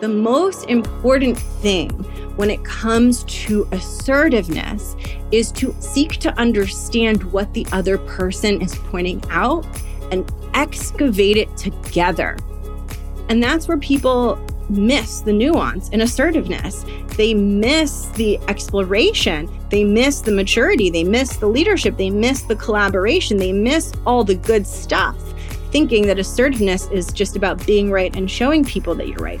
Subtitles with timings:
[0.00, 1.90] The most important thing
[2.36, 4.96] when it comes to assertiveness
[5.30, 9.66] is to seek to understand what the other person is pointing out
[10.10, 12.36] and excavate it together.
[13.28, 14.38] And that's where people
[14.68, 16.84] miss the nuance and assertiveness.
[17.16, 19.48] They miss the exploration.
[19.70, 20.90] They miss the maturity.
[20.90, 21.96] They miss the leadership.
[21.96, 23.36] They miss the collaboration.
[23.36, 25.16] They miss all the good stuff,
[25.70, 29.40] thinking that assertiveness is just about being right and showing people that you're right.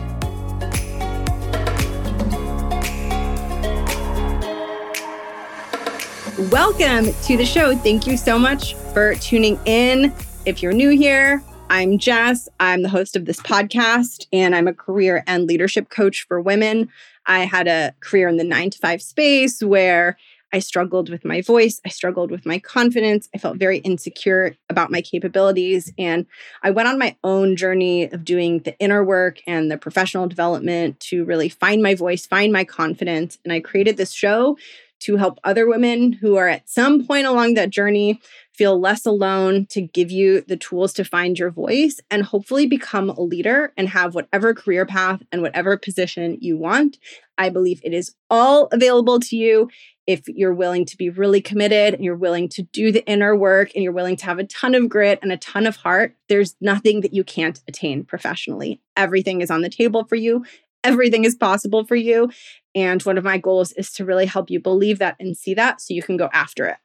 [6.49, 7.75] Welcome to the show.
[7.75, 10.11] Thank you so much for tuning in.
[10.47, 12.49] If you're new here, I'm Jess.
[12.59, 16.89] I'm the host of this podcast, and I'm a career and leadership coach for women.
[17.27, 20.17] I had a career in the nine to five space where
[20.51, 21.79] I struggled with my voice.
[21.85, 23.29] I struggled with my confidence.
[23.35, 25.93] I felt very insecure about my capabilities.
[25.99, 26.25] And
[26.63, 30.99] I went on my own journey of doing the inner work and the professional development
[31.01, 33.37] to really find my voice, find my confidence.
[33.43, 34.57] And I created this show
[35.01, 38.19] to help other women who are at some point along that journey
[38.53, 43.09] feel less alone, to give you the tools to find your voice and hopefully become
[43.09, 46.97] a leader and have whatever career path and whatever position you want.
[47.37, 49.69] I believe it is all available to you
[50.05, 53.71] if you're willing to be really committed and you're willing to do the inner work
[53.73, 56.15] and you're willing to have a ton of grit and a ton of heart.
[56.27, 58.81] There's nothing that you can't attain professionally.
[58.97, 60.45] Everything is on the table for you.
[60.83, 62.29] Everything is possible for you.
[62.73, 65.81] And one of my goals is to really help you believe that and see that
[65.81, 66.77] so you can go after it.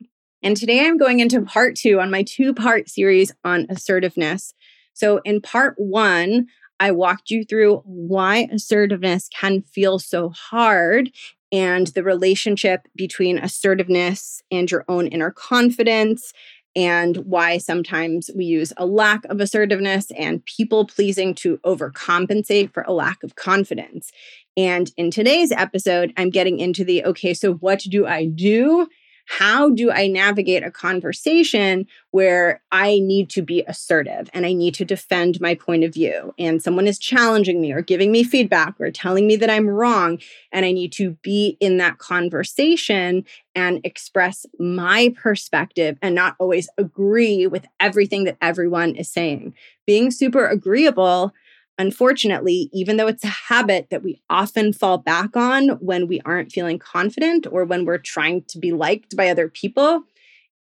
[0.43, 4.55] And today I'm going into part two on my two part series on assertiveness.
[4.93, 6.47] So, in part one,
[6.79, 11.11] I walked you through why assertiveness can feel so hard
[11.53, 16.33] and the relationship between assertiveness and your own inner confidence,
[16.77, 22.85] and why sometimes we use a lack of assertiveness and people pleasing to overcompensate for
[22.87, 24.13] a lack of confidence.
[24.59, 28.87] And in today's episode, I'm getting into the okay, so what do I do
[29.27, 34.75] how do I navigate a conversation where I need to be assertive and I need
[34.75, 38.75] to defend my point of view and someone is challenging me or giving me feedback
[38.81, 40.21] or telling me that I'm wrong
[40.53, 46.69] and I need to be in that conversation and express my perspective and not always
[46.79, 49.55] agree with everything that everyone is saying.
[49.87, 51.35] Being super agreeable
[51.79, 56.53] Unfortunately, even though it's a habit that we often fall back on when we aren't
[56.53, 60.05] feeling confident or when we're trying to be liked by other people,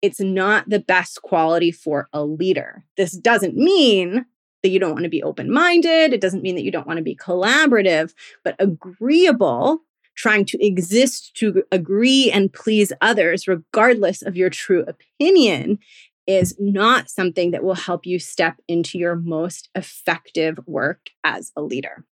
[0.01, 2.83] it's not the best quality for a leader.
[2.97, 4.25] This doesn't mean
[4.61, 6.11] that you don't want to be open minded.
[6.11, 9.79] It doesn't mean that you don't want to be collaborative, but agreeable,
[10.15, 15.79] trying to exist to agree and please others, regardless of your true opinion,
[16.27, 21.61] is not something that will help you step into your most effective work as a
[21.61, 22.05] leader.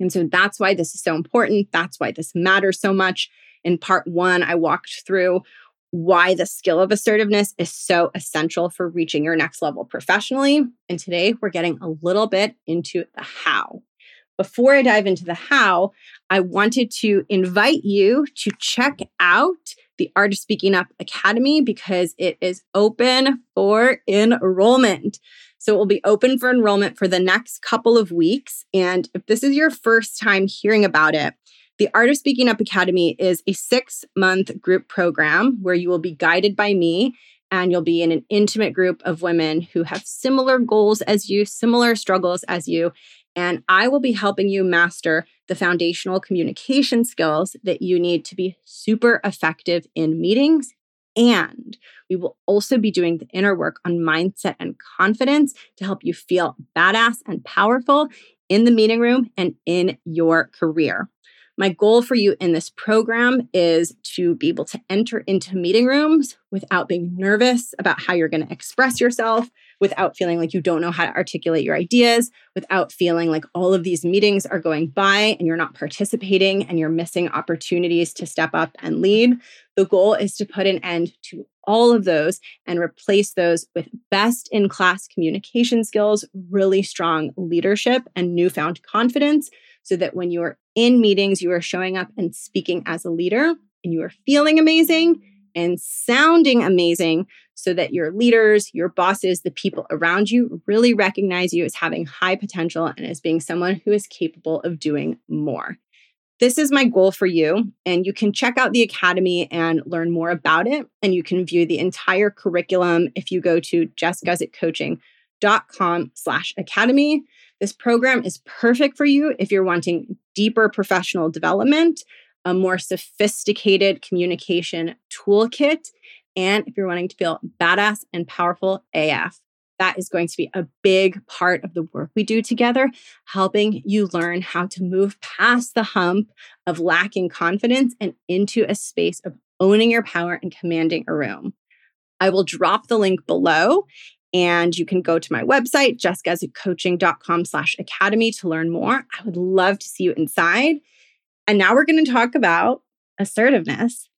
[0.00, 1.68] And so that's why this is so important.
[1.72, 3.28] That's why this matters so much.
[3.64, 5.42] In part one, I walked through
[5.90, 10.64] why the skill of assertiveness is so essential for reaching your next level professionally.
[10.88, 13.82] And today we're getting a little bit into the how.
[14.36, 15.92] Before I dive into the how,
[16.30, 22.14] I wanted to invite you to check out the Art of Speaking Up Academy because
[22.18, 25.18] it is open for enrollment.
[25.58, 28.64] So it will be open for enrollment for the next couple of weeks.
[28.72, 31.34] And if this is your first time hearing about it,
[31.78, 35.98] the Art of Speaking Up Academy is a six month group program where you will
[35.98, 37.14] be guided by me
[37.50, 41.44] and you'll be in an intimate group of women who have similar goals as you,
[41.44, 42.92] similar struggles as you.
[43.38, 48.34] And I will be helping you master the foundational communication skills that you need to
[48.34, 50.74] be super effective in meetings.
[51.16, 51.76] And
[52.10, 56.14] we will also be doing the inner work on mindset and confidence to help you
[56.14, 58.08] feel badass and powerful
[58.48, 61.08] in the meeting room and in your career.
[61.56, 65.86] My goal for you in this program is to be able to enter into meeting
[65.86, 69.48] rooms without being nervous about how you're going to express yourself,
[69.80, 73.74] without feeling like you don't know how to articulate your ideas, without feeling like all
[73.74, 78.26] of these meetings are going by and you're not participating and you're missing opportunities to
[78.26, 79.36] step up and lead.
[79.76, 83.88] The goal is to put an end to all of those and replace those with
[84.10, 89.50] best in class communication skills, really strong leadership, and newfound confidence
[89.82, 93.54] so that when you're in meetings, you are showing up and speaking as a leader
[93.84, 95.22] and you are feeling amazing
[95.58, 101.52] and sounding amazing so that your leaders, your bosses, the people around you really recognize
[101.52, 105.76] you as having high potential and as being someone who is capable of doing more.
[106.38, 107.72] This is my goal for you.
[107.84, 110.86] And you can check out the Academy and learn more about it.
[111.02, 117.24] And you can view the entire curriculum if you go to jessguzikcoaching.com slash academy.
[117.60, 122.04] This program is perfect for you if you're wanting deeper professional development,
[122.44, 125.90] a more sophisticated communication toolkit,
[126.36, 129.40] and if you're wanting to feel badass and powerful AF.
[129.78, 132.90] That is going to be a big part of the work we do together,
[133.26, 136.30] helping you learn how to move past the hump
[136.66, 141.54] of lacking confidence and into a space of owning your power and commanding a room.
[142.20, 143.86] I will drop the link below
[144.34, 149.06] and you can go to my website, jessguzikcoaching.com slash academy to learn more.
[149.18, 150.76] I would love to see you inside.
[151.48, 152.82] And now we're going to talk about
[153.18, 154.10] assertiveness.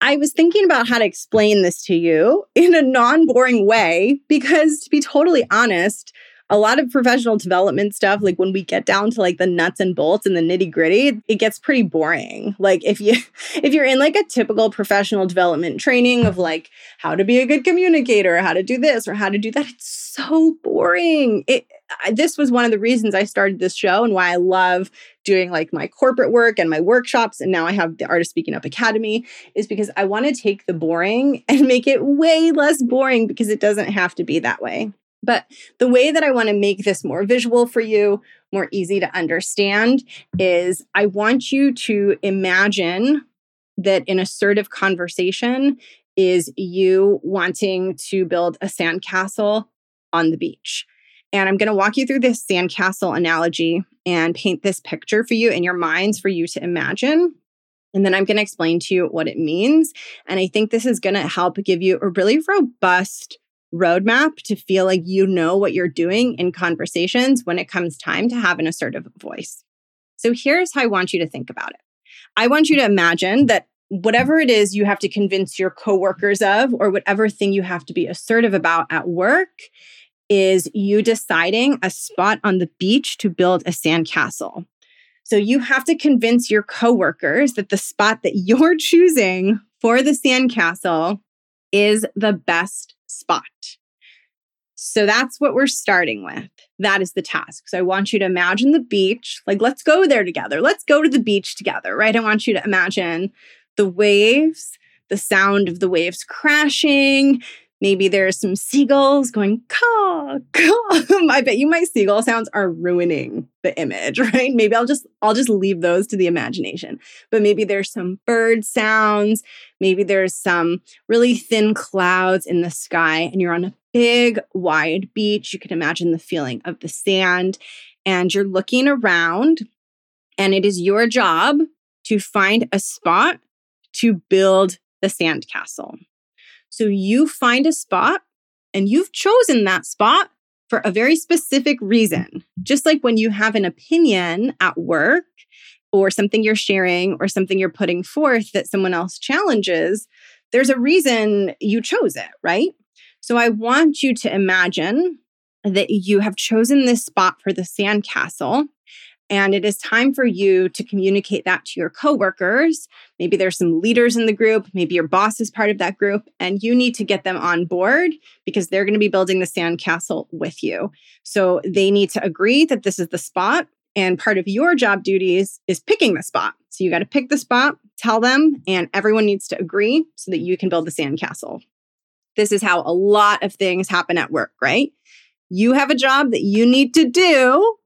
[0.00, 4.20] I was thinking about how to explain this to you in a non boring way
[4.28, 6.12] because, to be totally honest,
[6.48, 9.80] a lot of professional development stuff like when we get down to like the nuts
[9.80, 13.12] and bolts and the nitty gritty it gets pretty boring like if you
[13.56, 17.46] if you're in like a typical professional development training of like how to be a
[17.46, 21.66] good communicator how to do this or how to do that it's so boring it
[22.12, 24.90] this was one of the reasons I started this show and why I love
[25.24, 27.40] doing like my corporate work and my workshops.
[27.40, 29.24] And now I have the Art of Speaking Up Academy,
[29.54, 33.48] is because I want to take the boring and make it way less boring because
[33.48, 34.92] it doesn't have to be that way.
[35.22, 35.46] But
[35.78, 39.14] the way that I want to make this more visual for you, more easy to
[39.16, 40.04] understand,
[40.38, 43.24] is I want you to imagine
[43.76, 45.78] that an assertive conversation
[46.16, 49.66] is you wanting to build a sandcastle
[50.12, 50.86] on the beach.
[51.32, 55.34] And I'm going to walk you through this sandcastle analogy and paint this picture for
[55.34, 57.34] you in your minds for you to imagine.
[57.94, 59.92] And then I'm going to explain to you what it means.
[60.26, 63.38] And I think this is going to help give you a really robust
[63.74, 68.28] roadmap to feel like you know what you're doing in conversations when it comes time
[68.28, 69.62] to have an assertive voice.
[70.16, 71.80] So here's how I want you to think about it.
[72.36, 76.42] I want you to imagine that whatever it is you have to convince your coworkers
[76.42, 79.48] of or whatever thing you have to be assertive about at work
[80.28, 84.66] is you deciding a spot on the beach to build a sandcastle.
[85.24, 90.12] So you have to convince your coworkers that the spot that you're choosing for the
[90.12, 91.20] sandcastle
[91.72, 93.42] is the best spot.
[94.80, 96.48] So that's what we're starting with.
[96.78, 97.68] That is the task.
[97.68, 99.42] So I want you to imagine the beach.
[99.44, 100.60] Like, let's go there together.
[100.60, 102.14] Let's go to the beach together, right?
[102.14, 103.32] I want you to imagine
[103.76, 104.78] the waves,
[105.08, 107.42] the sound of the waves crashing,
[107.80, 110.72] Maybe there's some seagulls going caw, caw.
[111.30, 114.52] I bet you my seagull sounds are ruining the image, right?
[114.52, 116.98] Maybe I'll just I'll just leave those to the imagination.
[117.30, 119.42] But maybe there's some bird sounds,
[119.80, 125.10] maybe there's some really thin clouds in the sky and you're on a big wide
[125.14, 125.52] beach.
[125.52, 127.58] You can imagine the feeling of the sand
[128.04, 129.68] and you're looking around
[130.36, 131.58] and it is your job
[132.04, 133.38] to find a spot
[133.92, 135.98] to build the sandcastle.
[136.78, 138.20] So you find a spot
[138.72, 140.30] and you've chosen that spot
[140.70, 142.44] for a very specific reason.
[142.62, 145.24] Just like when you have an opinion at work
[145.90, 150.06] or something you're sharing or something you're putting forth that someone else challenges,
[150.52, 152.68] there's a reason you chose it, right?
[153.18, 155.18] So I want you to imagine
[155.64, 158.66] that you have chosen this spot for the sandcastle
[159.30, 162.88] and it is time for you to communicate that to your coworkers.
[163.18, 166.28] Maybe there's some leaders in the group, maybe your boss is part of that group,
[166.40, 168.12] and you need to get them on board
[168.46, 170.90] because they're going to be building the sandcastle with you.
[171.22, 173.68] So they need to agree that this is the spot.
[173.96, 176.54] And part of your job duties is picking the spot.
[176.68, 180.30] So you got to pick the spot, tell them, and everyone needs to agree so
[180.30, 181.62] that you can build the sandcastle.
[182.36, 184.92] This is how a lot of things happen at work, right?
[185.48, 187.76] You have a job that you need to do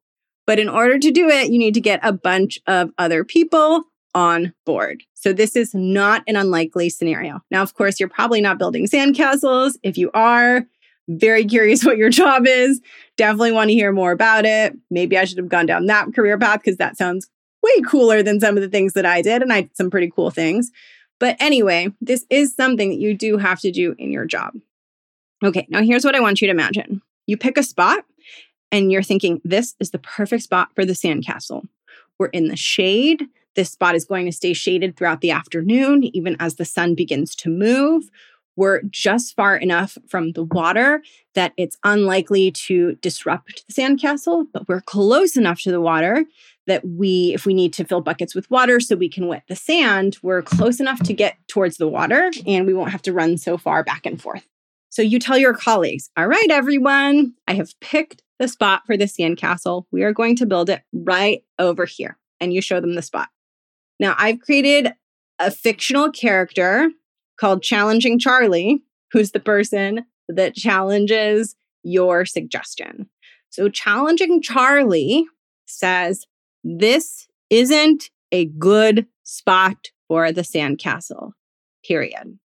[0.46, 3.84] but in order to do it, you need to get a bunch of other people
[4.14, 5.02] on board.
[5.14, 7.40] So this is not an unlikely scenario.
[7.50, 9.76] Now, of course, you're probably not building sandcastles.
[9.82, 10.66] If you are,
[11.08, 12.80] very curious what your job is.
[13.16, 14.76] Definitely want to hear more about it.
[14.90, 17.28] Maybe I should have gone down that career path because that sounds
[17.62, 19.42] way cooler than some of the things that I did.
[19.42, 20.70] And I did some pretty cool things.
[21.20, 24.54] But anyway, this is something that you do have to do in your job.
[25.44, 28.04] Okay, now here's what I want you to imagine you pick a spot
[28.72, 31.68] and you're thinking, this is the perfect spot for the sandcastle.
[32.18, 33.28] We're in the shade.
[33.54, 37.36] This spot is going to stay shaded throughout the afternoon, even as the sun begins
[37.36, 38.10] to move.
[38.54, 41.02] we're just far enough from the water
[41.34, 46.24] that it's unlikely to disrupt the sandcastle, but we're close enough to the water
[46.66, 49.56] that we, if we need to fill buckets with water so we can wet the
[49.56, 53.36] sand, we're close enough to get towards the water and we won't have to run
[53.38, 54.46] so far back and forth.
[54.90, 59.04] So you tell your colleagues, all right, everyone, I have picked the spot for the
[59.04, 59.84] sandcastle.
[59.92, 62.18] We are going to build it right over here.
[62.40, 63.28] And you show them the spot.
[64.00, 64.92] Now, I've created
[65.38, 66.90] a fictional character
[67.38, 68.82] called Challenging Charlie,
[69.12, 73.08] who's the person that challenges your suggestion.
[73.50, 75.26] So, Challenging Charlie
[75.66, 76.26] says,
[76.64, 81.30] This isn't a good spot for the sandcastle,
[81.86, 82.38] period.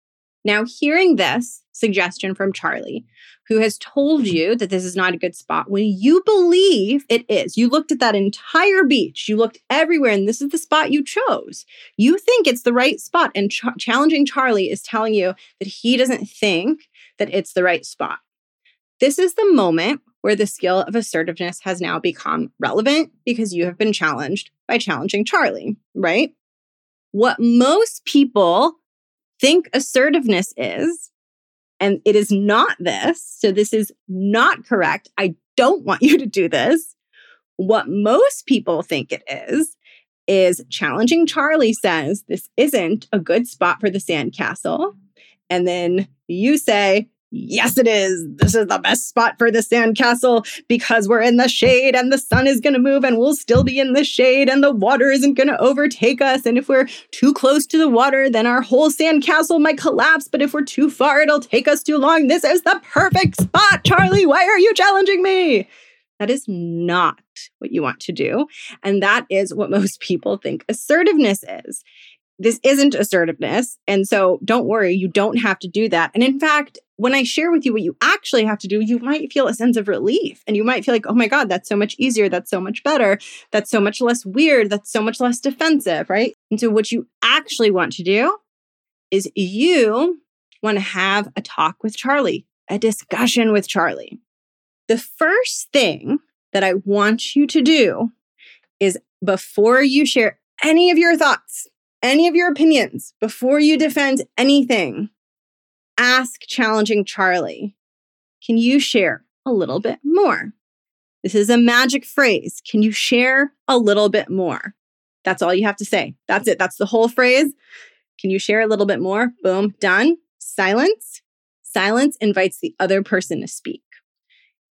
[0.45, 3.03] Now, hearing this suggestion from Charlie,
[3.47, 7.25] who has told you that this is not a good spot when you believe it
[7.27, 7.57] is.
[7.57, 11.03] You looked at that entire beach, you looked everywhere, and this is the spot you
[11.03, 11.65] chose.
[11.97, 15.97] You think it's the right spot, and ch- challenging Charlie is telling you that he
[15.97, 18.19] doesn't think that it's the right spot.
[18.99, 23.65] This is the moment where the skill of assertiveness has now become relevant because you
[23.65, 26.33] have been challenged by challenging Charlie, right?
[27.11, 28.75] What most people
[29.39, 31.11] think assertiveness is
[31.79, 33.21] and it is not this.
[33.21, 35.09] So this is not correct.
[35.17, 36.95] I don't want you to do this.
[37.57, 39.75] What most people think it is,
[40.27, 44.95] is challenging Charlie says this isn't a good spot for the sandcastle.
[45.49, 48.25] And then you say, Yes, it is.
[48.37, 52.17] This is the best spot for the sandcastle because we're in the shade and the
[52.17, 55.11] sun is going to move and we'll still be in the shade and the water
[55.11, 56.45] isn't going to overtake us.
[56.45, 60.29] And if we're too close to the water, then our whole sandcastle might collapse.
[60.29, 62.27] But if we're too far, it'll take us too long.
[62.27, 64.25] This is the perfect spot, Charlie.
[64.25, 65.67] Why are you challenging me?
[66.19, 67.19] That is not
[67.59, 68.47] what you want to do.
[68.81, 71.83] And that is what most people think assertiveness is
[72.39, 73.77] this isn't assertiveness.
[73.87, 76.11] And so don't worry, you don't have to do that.
[76.13, 78.99] And in fact, when I share with you what you actually have to do, you
[78.99, 81.67] might feel a sense of relief and you might feel like, oh my God, that's
[81.67, 82.29] so much easier.
[82.29, 83.19] That's so much better.
[83.51, 84.69] That's so much less weird.
[84.69, 86.35] That's so much less defensive, right?
[86.49, 88.37] And so, what you actually want to do
[89.11, 90.21] is you
[90.63, 94.19] want to have a talk with Charlie, a discussion with Charlie.
[94.87, 96.19] The first thing
[96.53, 98.11] that I want you to do
[98.79, 101.67] is before you share any of your thoughts,
[102.01, 105.09] any of your opinions, before you defend anything,
[105.97, 107.75] ask challenging Charlie,
[108.45, 110.53] can you share a little bit more?
[111.23, 112.61] This is a magic phrase.
[112.69, 114.75] Can you share a little bit more?
[115.23, 116.15] That's all you have to say.
[116.27, 116.59] That's it.
[116.59, 117.51] That's the whole phrase.
[118.19, 119.31] Can you share a little bit more?
[119.41, 120.17] Boom, done.
[120.37, 121.21] Silence.
[121.63, 123.81] Silence invites the other person to speak.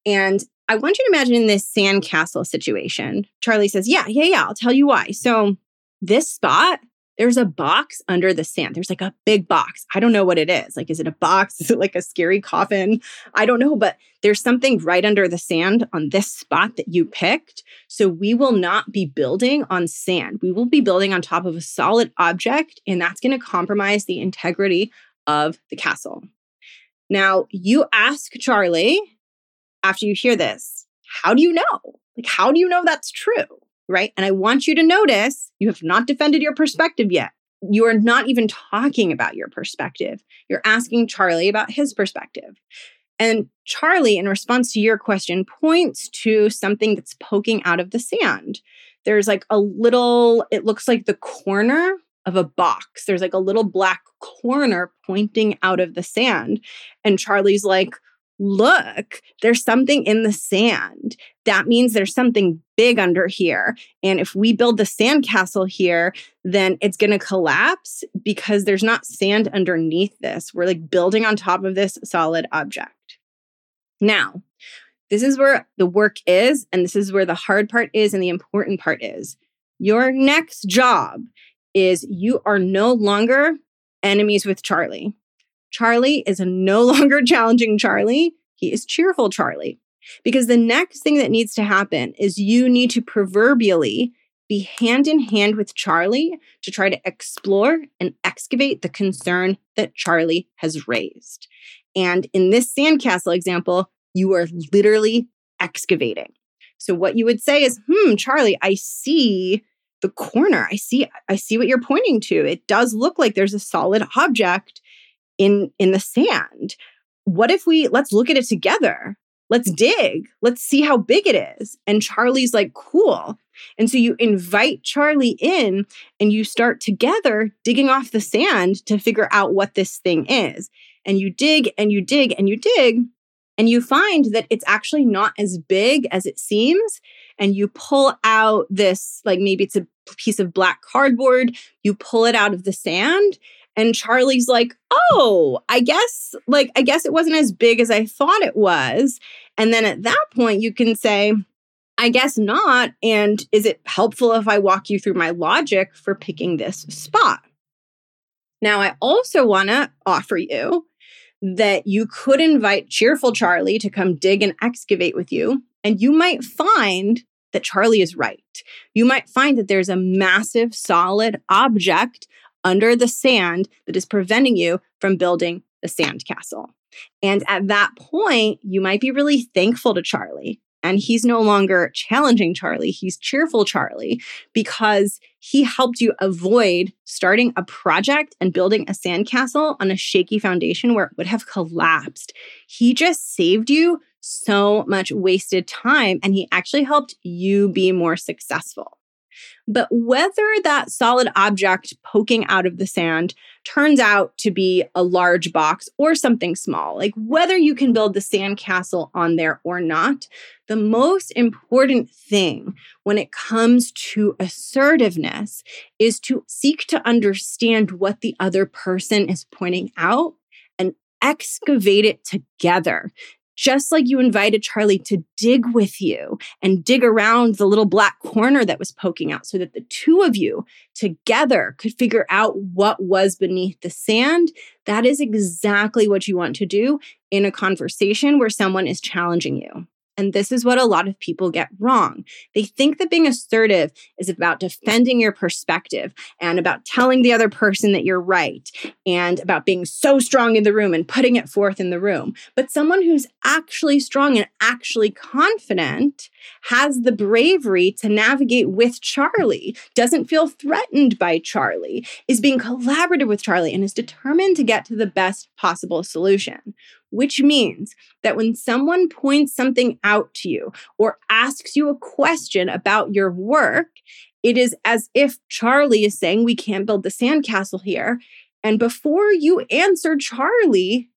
[0.07, 3.27] And I want you to imagine in this sandcastle situation.
[3.41, 5.09] Charlie says, Yeah, yeah, yeah, I'll tell you why.
[5.11, 5.57] So,
[6.01, 6.81] this spot
[7.17, 8.75] there's a box under the sand.
[8.75, 9.87] There's like a big box.
[9.95, 10.77] I don't know what it is.
[10.77, 11.61] Like, is it a box?
[11.61, 13.01] Is it like a scary coffin?
[13.35, 17.05] I don't know, but there's something right under the sand on this spot that you
[17.05, 17.63] picked.
[17.89, 20.41] So we will not be building on sand.
[20.43, 24.05] We will be building on top of a solid object, and that's going to compromise
[24.05, 24.93] the integrity
[25.27, 26.23] of the castle.
[27.09, 29.01] Now, you ask Charlie
[29.83, 30.87] after you hear this,
[31.23, 31.81] how do you know?
[32.17, 33.61] Like, how do you know that's true?
[33.89, 34.13] Right?
[34.17, 37.31] And I want you to notice you have not defended your perspective yet.
[37.63, 40.23] You are not even talking about your perspective.
[40.49, 42.57] You're asking Charlie about his perspective.
[43.19, 48.01] And Charlie, in response to your question, points to something that's poking out of the
[48.01, 48.61] sand.
[49.05, 51.95] There's like a little, it looks like the corner
[52.27, 53.05] of a box.
[53.05, 56.61] There's like a little black corner pointing out of the sand.
[57.05, 57.95] And Charlie's like,
[58.39, 61.17] look, there's something in the sand.
[61.45, 63.77] That means there's something big under here.
[64.03, 66.13] And if we build the sandcastle here,
[66.43, 70.53] then it's going to collapse because there's not sand underneath this.
[70.53, 73.19] We're like building on top of this solid object.
[74.01, 74.43] Now,
[75.11, 78.23] this is where the work is, and this is where the hard part is, and
[78.23, 79.37] the important part is.
[79.79, 81.21] Your next job
[81.75, 83.53] is you are no longer
[84.03, 85.15] enemies with Charlie.
[85.75, 88.35] Charlie is no longer challenging Charlie.
[88.55, 89.81] He is cheerful Charlie.
[90.23, 94.13] Because the next thing that needs to happen is you need to proverbially
[94.49, 99.95] be hand in hand with Charlie to try to explore and excavate the concern that
[99.95, 101.49] Charlie has raised.
[101.97, 105.29] And in this sandcastle example, you are literally
[105.59, 106.33] excavating.
[106.77, 109.65] So what you would say is, "Hmm, Charlie, I see
[110.03, 110.69] the corner.
[110.71, 112.45] I see I see what you're pointing to.
[112.45, 114.83] It does look like there's a solid object
[115.39, 116.77] in in the sand.
[117.25, 119.17] What if we let's look at it together.
[119.51, 120.27] Let's dig.
[120.41, 121.77] Let's see how big it is.
[121.87, 123.39] And charlie's like cool.
[123.79, 125.87] And so you invite charlie in
[126.19, 130.71] and you start together digging off the sand to figure out what this thing is.
[131.05, 133.03] And you dig and you dig and you dig
[133.57, 137.01] and you find that it's actually not as big as it seems.
[137.39, 139.87] And you pull out this like maybe it's a
[140.17, 141.57] piece of black cardboard.
[141.83, 143.39] You pull it out of the sand
[143.77, 148.07] and Charlie's like, "Oh, I guess like I guess it wasn't as big as I
[148.07, 149.21] thought it was."
[149.57, 151.33] And then at that point you can say,
[151.99, 156.15] "I guess not." And is it helpful if I walk you through my logic for
[156.15, 157.41] picking this spot?
[158.63, 160.87] Now, I also want to offer you
[161.43, 166.13] that you could invite cheerful Charlie to come dig and excavate with you, and you
[166.13, 168.63] might find that Charlie is right.
[168.95, 172.27] You might find that there's a massive solid object
[172.65, 176.69] under the sand that is preventing you from building the sandcastle.
[177.23, 180.61] And at that point, you might be really thankful to Charlie.
[180.83, 184.21] And he's no longer challenging Charlie, he's cheerful Charlie
[184.53, 190.39] because he helped you avoid starting a project and building a sandcastle on a shaky
[190.39, 192.35] foundation where it would have collapsed.
[192.67, 198.17] He just saved you so much wasted time and he actually helped you be more
[198.17, 198.99] successful.
[199.67, 205.03] But whether that solid object poking out of the sand turns out to be a
[205.03, 209.81] large box or something small, like whether you can build the sandcastle on there or
[209.81, 210.29] not,
[210.69, 215.63] the most important thing when it comes to assertiveness
[215.99, 220.35] is to seek to understand what the other person is pointing out
[220.79, 223.13] and excavate it together
[223.57, 228.19] just like you invited Charlie to dig with you and dig around the little black
[228.21, 232.59] corner that was poking out so that the two of you together could figure out
[232.59, 234.53] what was beneath the sand,
[234.87, 236.99] that is exactly what you want to do
[237.31, 239.87] in a conversation where someone is challenging you.
[240.17, 242.25] And this is what a lot of people get wrong.
[242.55, 247.49] They think that being assertive is about defending your perspective and about telling the other
[247.49, 248.71] person that you're right
[249.07, 252.35] and about being so strong in the room and putting it forth in the room.
[252.55, 256.31] But someone who's actually strong and actually confident
[256.71, 263.27] has the bravery to navigate with Charlie, doesn't feel threatened by Charlie, is being collaborative
[263.27, 266.75] with Charlie, and is determined to get to the best possible solution
[267.15, 272.69] which means that when someone points something out to you or asks you a question
[272.69, 273.89] about your work,
[274.43, 278.21] it is as if Charlie is saying, We can't build the sandcastle here.
[278.63, 281.11] And before you answer Charlie,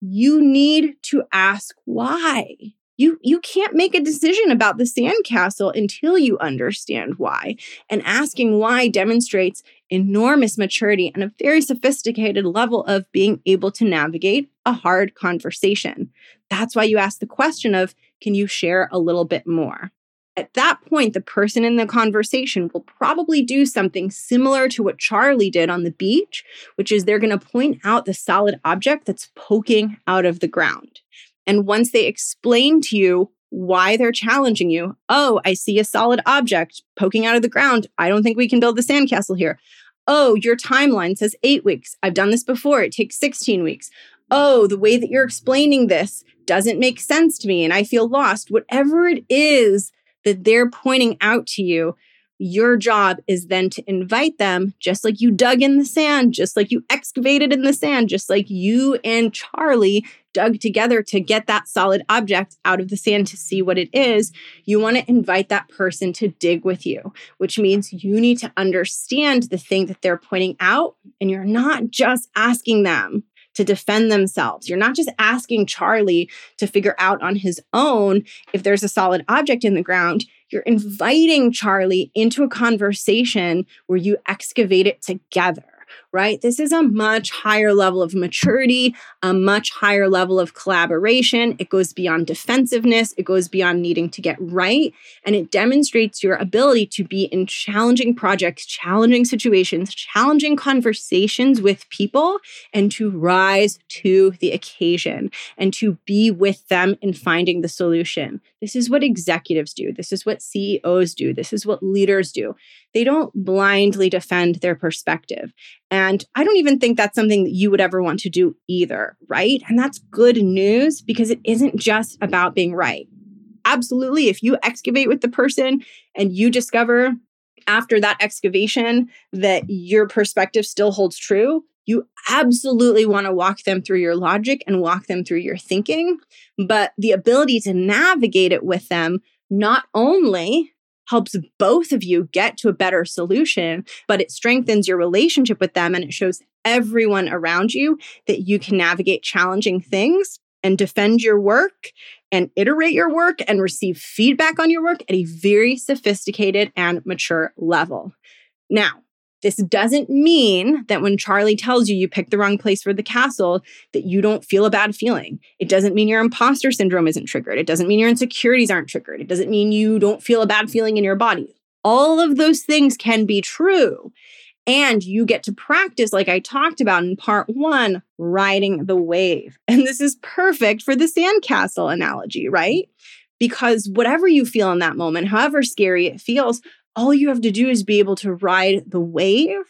[0.00, 2.56] you need to ask why
[2.96, 7.56] you you can't make a decision about the sandcastle until you understand why.
[7.88, 13.84] And asking why demonstrates enormous maturity and a very sophisticated level of being able to
[13.84, 16.10] navigate a hard conversation.
[16.50, 19.90] That's why you ask the question of can you share a little bit more?
[20.34, 24.98] At that point, the person in the conversation will probably do something similar to what
[24.98, 26.42] Charlie did on the beach,
[26.76, 30.48] which is they're going to point out the solid object that's poking out of the
[30.48, 31.00] ground.
[31.46, 36.20] And once they explain to you why they're challenging you, oh, I see a solid
[36.24, 37.86] object poking out of the ground.
[37.98, 39.58] I don't think we can build the sandcastle here.
[40.06, 41.96] Oh, your timeline says eight weeks.
[42.02, 42.82] I've done this before.
[42.82, 43.90] It takes 16 weeks.
[44.30, 48.08] Oh, the way that you're explaining this doesn't make sense to me and I feel
[48.08, 48.50] lost.
[48.50, 49.92] Whatever it is
[50.24, 51.96] that they're pointing out to you,
[52.38, 56.56] your job is then to invite them, just like you dug in the sand, just
[56.56, 61.46] like you excavated in the sand, just like you and Charlie dug together to get
[61.46, 64.32] that solid object out of the sand to see what it is.
[64.64, 68.52] You want to invite that person to dig with you, which means you need to
[68.56, 70.96] understand the thing that they're pointing out.
[71.20, 74.68] And you're not just asking them to defend themselves.
[74.68, 79.24] You're not just asking Charlie to figure out on his own if there's a solid
[79.28, 80.24] object in the ground.
[80.50, 85.64] You're inviting Charlie into a conversation where you excavate it together
[86.12, 86.40] right?
[86.40, 91.56] This is a much higher level of maturity, a much higher level of collaboration.
[91.58, 94.92] It goes beyond defensiveness, it goes beyond needing to get right,
[95.24, 101.88] and it demonstrates your ability to be in challenging projects, challenging situations, challenging conversations with
[101.88, 102.38] people,
[102.72, 108.40] and to rise to the occasion and to be with them in finding the solution.
[108.60, 109.92] This is what executives do.
[109.92, 111.32] This is what CEOs do.
[111.34, 112.54] This is what leaders do.
[112.94, 115.52] They don't blindly defend their perspective.
[115.92, 119.14] And I don't even think that's something that you would ever want to do either,
[119.28, 119.62] right?
[119.68, 123.06] And that's good news because it isn't just about being right.
[123.66, 125.84] Absolutely, if you excavate with the person
[126.16, 127.12] and you discover
[127.66, 133.82] after that excavation that your perspective still holds true, you absolutely want to walk them
[133.82, 136.16] through your logic and walk them through your thinking.
[136.66, 139.18] But the ability to navigate it with them
[139.50, 140.72] not only
[141.12, 145.74] helps both of you get to a better solution, but it strengthens your relationship with
[145.74, 151.20] them and it shows everyone around you that you can navigate challenging things and defend
[151.20, 151.90] your work
[152.30, 157.04] and iterate your work and receive feedback on your work at a very sophisticated and
[157.04, 158.14] mature level.
[158.70, 159.02] Now,
[159.42, 163.02] this doesn't mean that when Charlie tells you you picked the wrong place for the
[163.02, 165.40] castle, that you don't feel a bad feeling.
[165.58, 167.58] It doesn't mean your imposter syndrome isn't triggered.
[167.58, 169.20] It doesn't mean your insecurities aren't triggered.
[169.20, 171.54] It doesn't mean you don't feel a bad feeling in your body.
[171.84, 174.12] All of those things can be true.
[174.64, 179.58] And you get to practice, like I talked about in part one, riding the wave.
[179.68, 182.88] And this is perfect for the sandcastle analogy, right?
[183.40, 186.62] Because whatever you feel in that moment, however scary it feels,
[186.94, 189.60] all you have to do is be able to ride the wave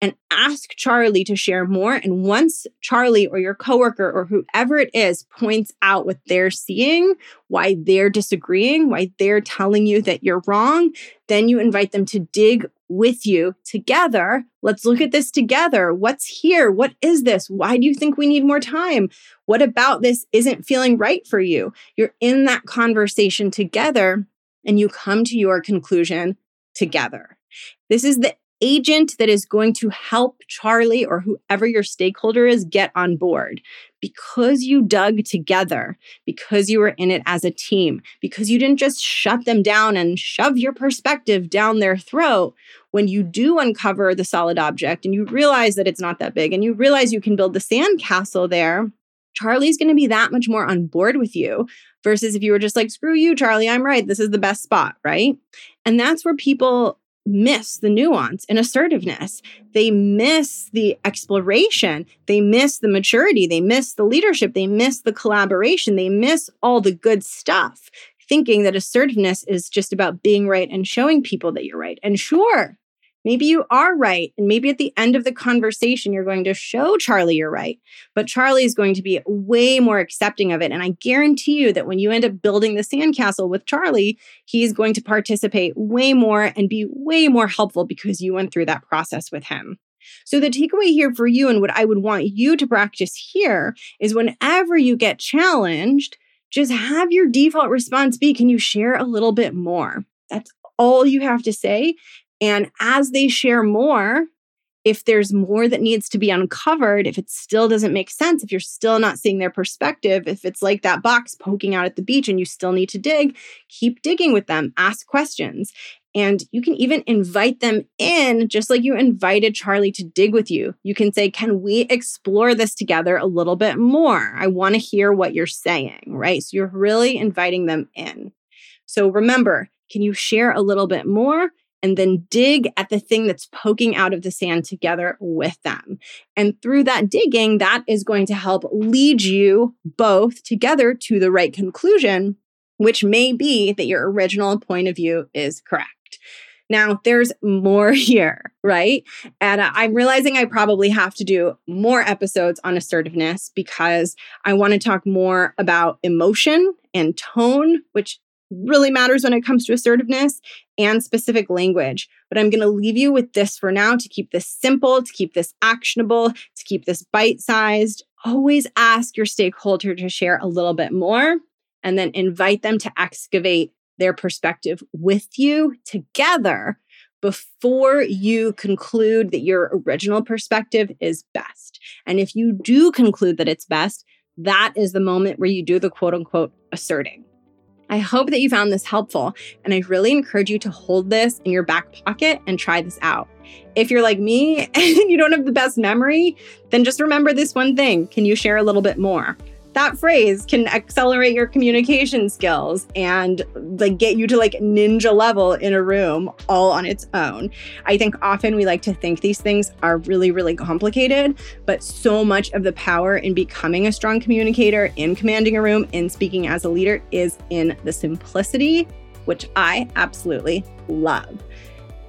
[0.00, 1.94] and ask Charlie to share more.
[1.94, 7.14] And once Charlie or your coworker or whoever it is points out what they're seeing,
[7.48, 10.92] why they're disagreeing, why they're telling you that you're wrong,
[11.26, 14.44] then you invite them to dig with you together.
[14.62, 15.92] Let's look at this together.
[15.92, 16.70] What's here?
[16.70, 17.50] What is this?
[17.50, 19.10] Why do you think we need more time?
[19.46, 21.72] What about this isn't feeling right for you?
[21.96, 24.26] You're in that conversation together
[24.64, 26.36] and you come to your conclusion
[26.78, 27.36] together.
[27.90, 32.64] This is the agent that is going to help Charlie or whoever your stakeholder is
[32.64, 33.60] get on board
[34.00, 38.78] because you dug together, because you were in it as a team, because you didn't
[38.78, 42.54] just shut them down and shove your perspective down their throat.
[42.90, 46.52] When you do uncover the solid object and you realize that it's not that big
[46.52, 48.90] and you realize you can build the sand castle there,
[49.34, 51.68] Charlie's going to be that much more on board with you
[52.04, 54.06] versus if you were just like, screw you, Charlie, I'm right.
[54.06, 55.36] This is the best spot, right?
[55.84, 59.42] And that's where people miss the nuance and assertiveness.
[59.74, 62.06] They miss the exploration.
[62.26, 63.46] They miss the maturity.
[63.46, 64.54] They miss the leadership.
[64.54, 65.96] They miss the collaboration.
[65.96, 67.90] They miss all the good stuff,
[68.28, 71.98] thinking that assertiveness is just about being right and showing people that you're right.
[72.02, 72.78] And sure,
[73.28, 74.32] Maybe you are right.
[74.38, 77.78] And maybe at the end of the conversation, you're going to show Charlie you're right.
[78.14, 80.72] But Charlie is going to be way more accepting of it.
[80.72, 84.72] And I guarantee you that when you end up building the sandcastle with Charlie, he's
[84.72, 88.88] going to participate way more and be way more helpful because you went through that
[88.88, 89.78] process with him.
[90.24, 93.76] So, the takeaway here for you, and what I would want you to practice here,
[94.00, 96.16] is whenever you get challenged,
[96.50, 100.06] just have your default response be Can you share a little bit more?
[100.30, 101.96] That's all you have to say.
[102.40, 104.26] And as they share more,
[104.84, 108.50] if there's more that needs to be uncovered, if it still doesn't make sense, if
[108.50, 112.02] you're still not seeing their perspective, if it's like that box poking out at the
[112.02, 113.36] beach and you still need to dig,
[113.68, 115.72] keep digging with them, ask questions.
[116.14, 120.50] And you can even invite them in, just like you invited Charlie to dig with
[120.50, 120.74] you.
[120.82, 124.32] You can say, Can we explore this together a little bit more?
[124.34, 126.42] I want to hear what you're saying, right?
[126.42, 128.32] So you're really inviting them in.
[128.86, 131.50] So remember, can you share a little bit more?
[131.82, 135.98] And then dig at the thing that's poking out of the sand together with them.
[136.36, 141.30] And through that digging, that is going to help lead you both together to the
[141.30, 142.36] right conclusion,
[142.78, 146.18] which may be that your original point of view is correct.
[146.70, 149.04] Now, there's more here, right?
[149.40, 154.14] And uh, I'm realizing I probably have to do more episodes on assertiveness because
[154.44, 159.64] I want to talk more about emotion and tone, which really matters when it comes
[159.66, 160.40] to assertiveness
[160.78, 162.08] and specific language.
[162.28, 165.12] But I'm going to leave you with this for now to keep this simple, to
[165.12, 168.04] keep this actionable, to keep this bite sized.
[168.24, 171.36] Always ask your stakeholder to share a little bit more
[171.82, 176.78] and then invite them to excavate their perspective with you together
[177.20, 181.80] before you conclude that your original perspective is best.
[182.06, 184.04] And if you do conclude that it's best,
[184.36, 187.24] that is the moment where you do the quote unquote asserting.
[187.90, 191.40] I hope that you found this helpful, and I really encourage you to hold this
[191.44, 193.28] in your back pocket and try this out.
[193.74, 196.36] If you're like me and you don't have the best memory,
[196.70, 198.08] then just remember this one thing.
[198.08, 199.36] Can you share a little bit more?
[199.78, 203.42] That phrase can accelerate your communication skills and
[203.78, 207.48] like get you to like ninja level in a room all on its own.
[207.86, 212.24] I think often we like to think these things are really, really complicated, but so
[212.24, 216.48] much of the power in becoming a strong communicator, in commanding a room, in speaking
[216.48, 218.82] as a leader is in the simplicity,
[219.26, 221.40] which I absolutely love.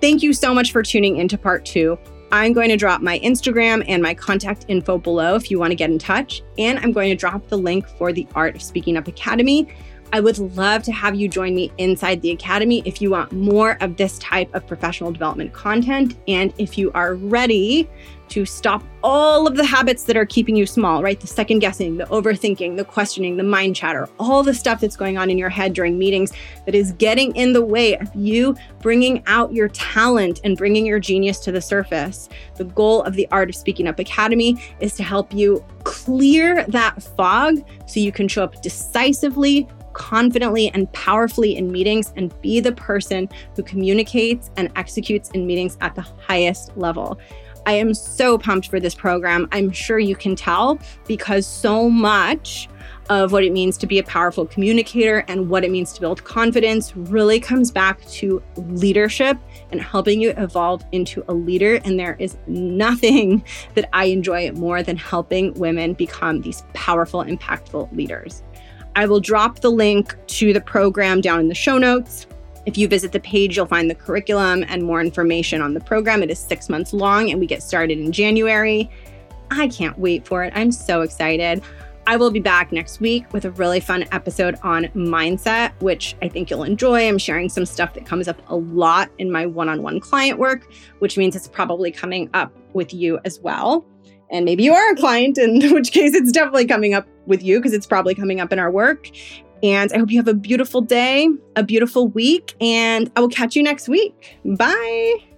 [0.02, 2.00] Thank you so much for tuning into part two.
[2.32, 5.76] I'm going to drop my Instagram and my contact info below if you want to
[5.76, 6.44] get in touch.
[6.58, 9.68] And I'm going to drop the link for the Art of Speaking Up Academy,
[10.12, 13.78] I would love to have you join me inside the Academy if you want more
[13.82, 16.16] of this type of professional development content.
[16.28, 17.88] And if you are ready
[18.30, 21.20] to stop all of the habits that are keeping you small, right?
[21.20, 25.18] The second guessing, the overthinking, the questioning, the mind chatter, all the stuff that's going
[25.18, 26.32] on in your head during meetings
[26.66, 31.00] that is getting in the way of you bringing out your talent and bringing your
[31.00, 32.30] genius to the surface.
[32.56, 37.02] The goal of the Art of Speaking Up Academy is to help you clear that
[37.02, 39.68] fog so you can show up decisively,
[40.00, 45.78] confidently and powerfully in meetings and be the person who communicates and executes in meetings
[45.82, 47.20] at the highest level.
[47.66, 49.48] I am so pumped for this program.
[49.52, 52.70] I'm sure you can tell because so much
[53.10, 56.24] of what it means to be a powerful communicator and what it means to build
[56.24, 59.38] confidence really comes back to leadership
[59.72, 61.76] and helping you evolve into a leader.
[61.84, 67.96] And there is nothing that I enjoy more than helping women become these powerful, impactful
[67.96, 68.44] leaders.
[69.00, 72.28] I will drop the link to the program down in the show notes.
[72.66, 76.22] If you visit the page, you'll find the curriculum and more information on the program.
[76.22, 78.92] It is six months long and we get started in January.
[79.52, 80.52] I can't wait for it.
[80.54, 81.64] I'm so excited.
[82.08, 86.28] I will be back next week with a really fun episode on mindset, which I
[86.28, 87.08] think you'll enjoy.
[87.08, 90.40] I'm sharing some stuff that comes up a lot in my one on one client
[90.40, 93.86] work, which means it's probably coming up with you as well.
[94.30, 97.60] And maybe you are a client, in which case it's definitely coming up with you
[97.60, 99.10] because it's probably coming up in our work.
[99.62, 103.56] And I hope you have a beautiful day, a beautiful week, and I will catch
[103.56, 104.40] you next week.
[104.46, 105.29] Bye.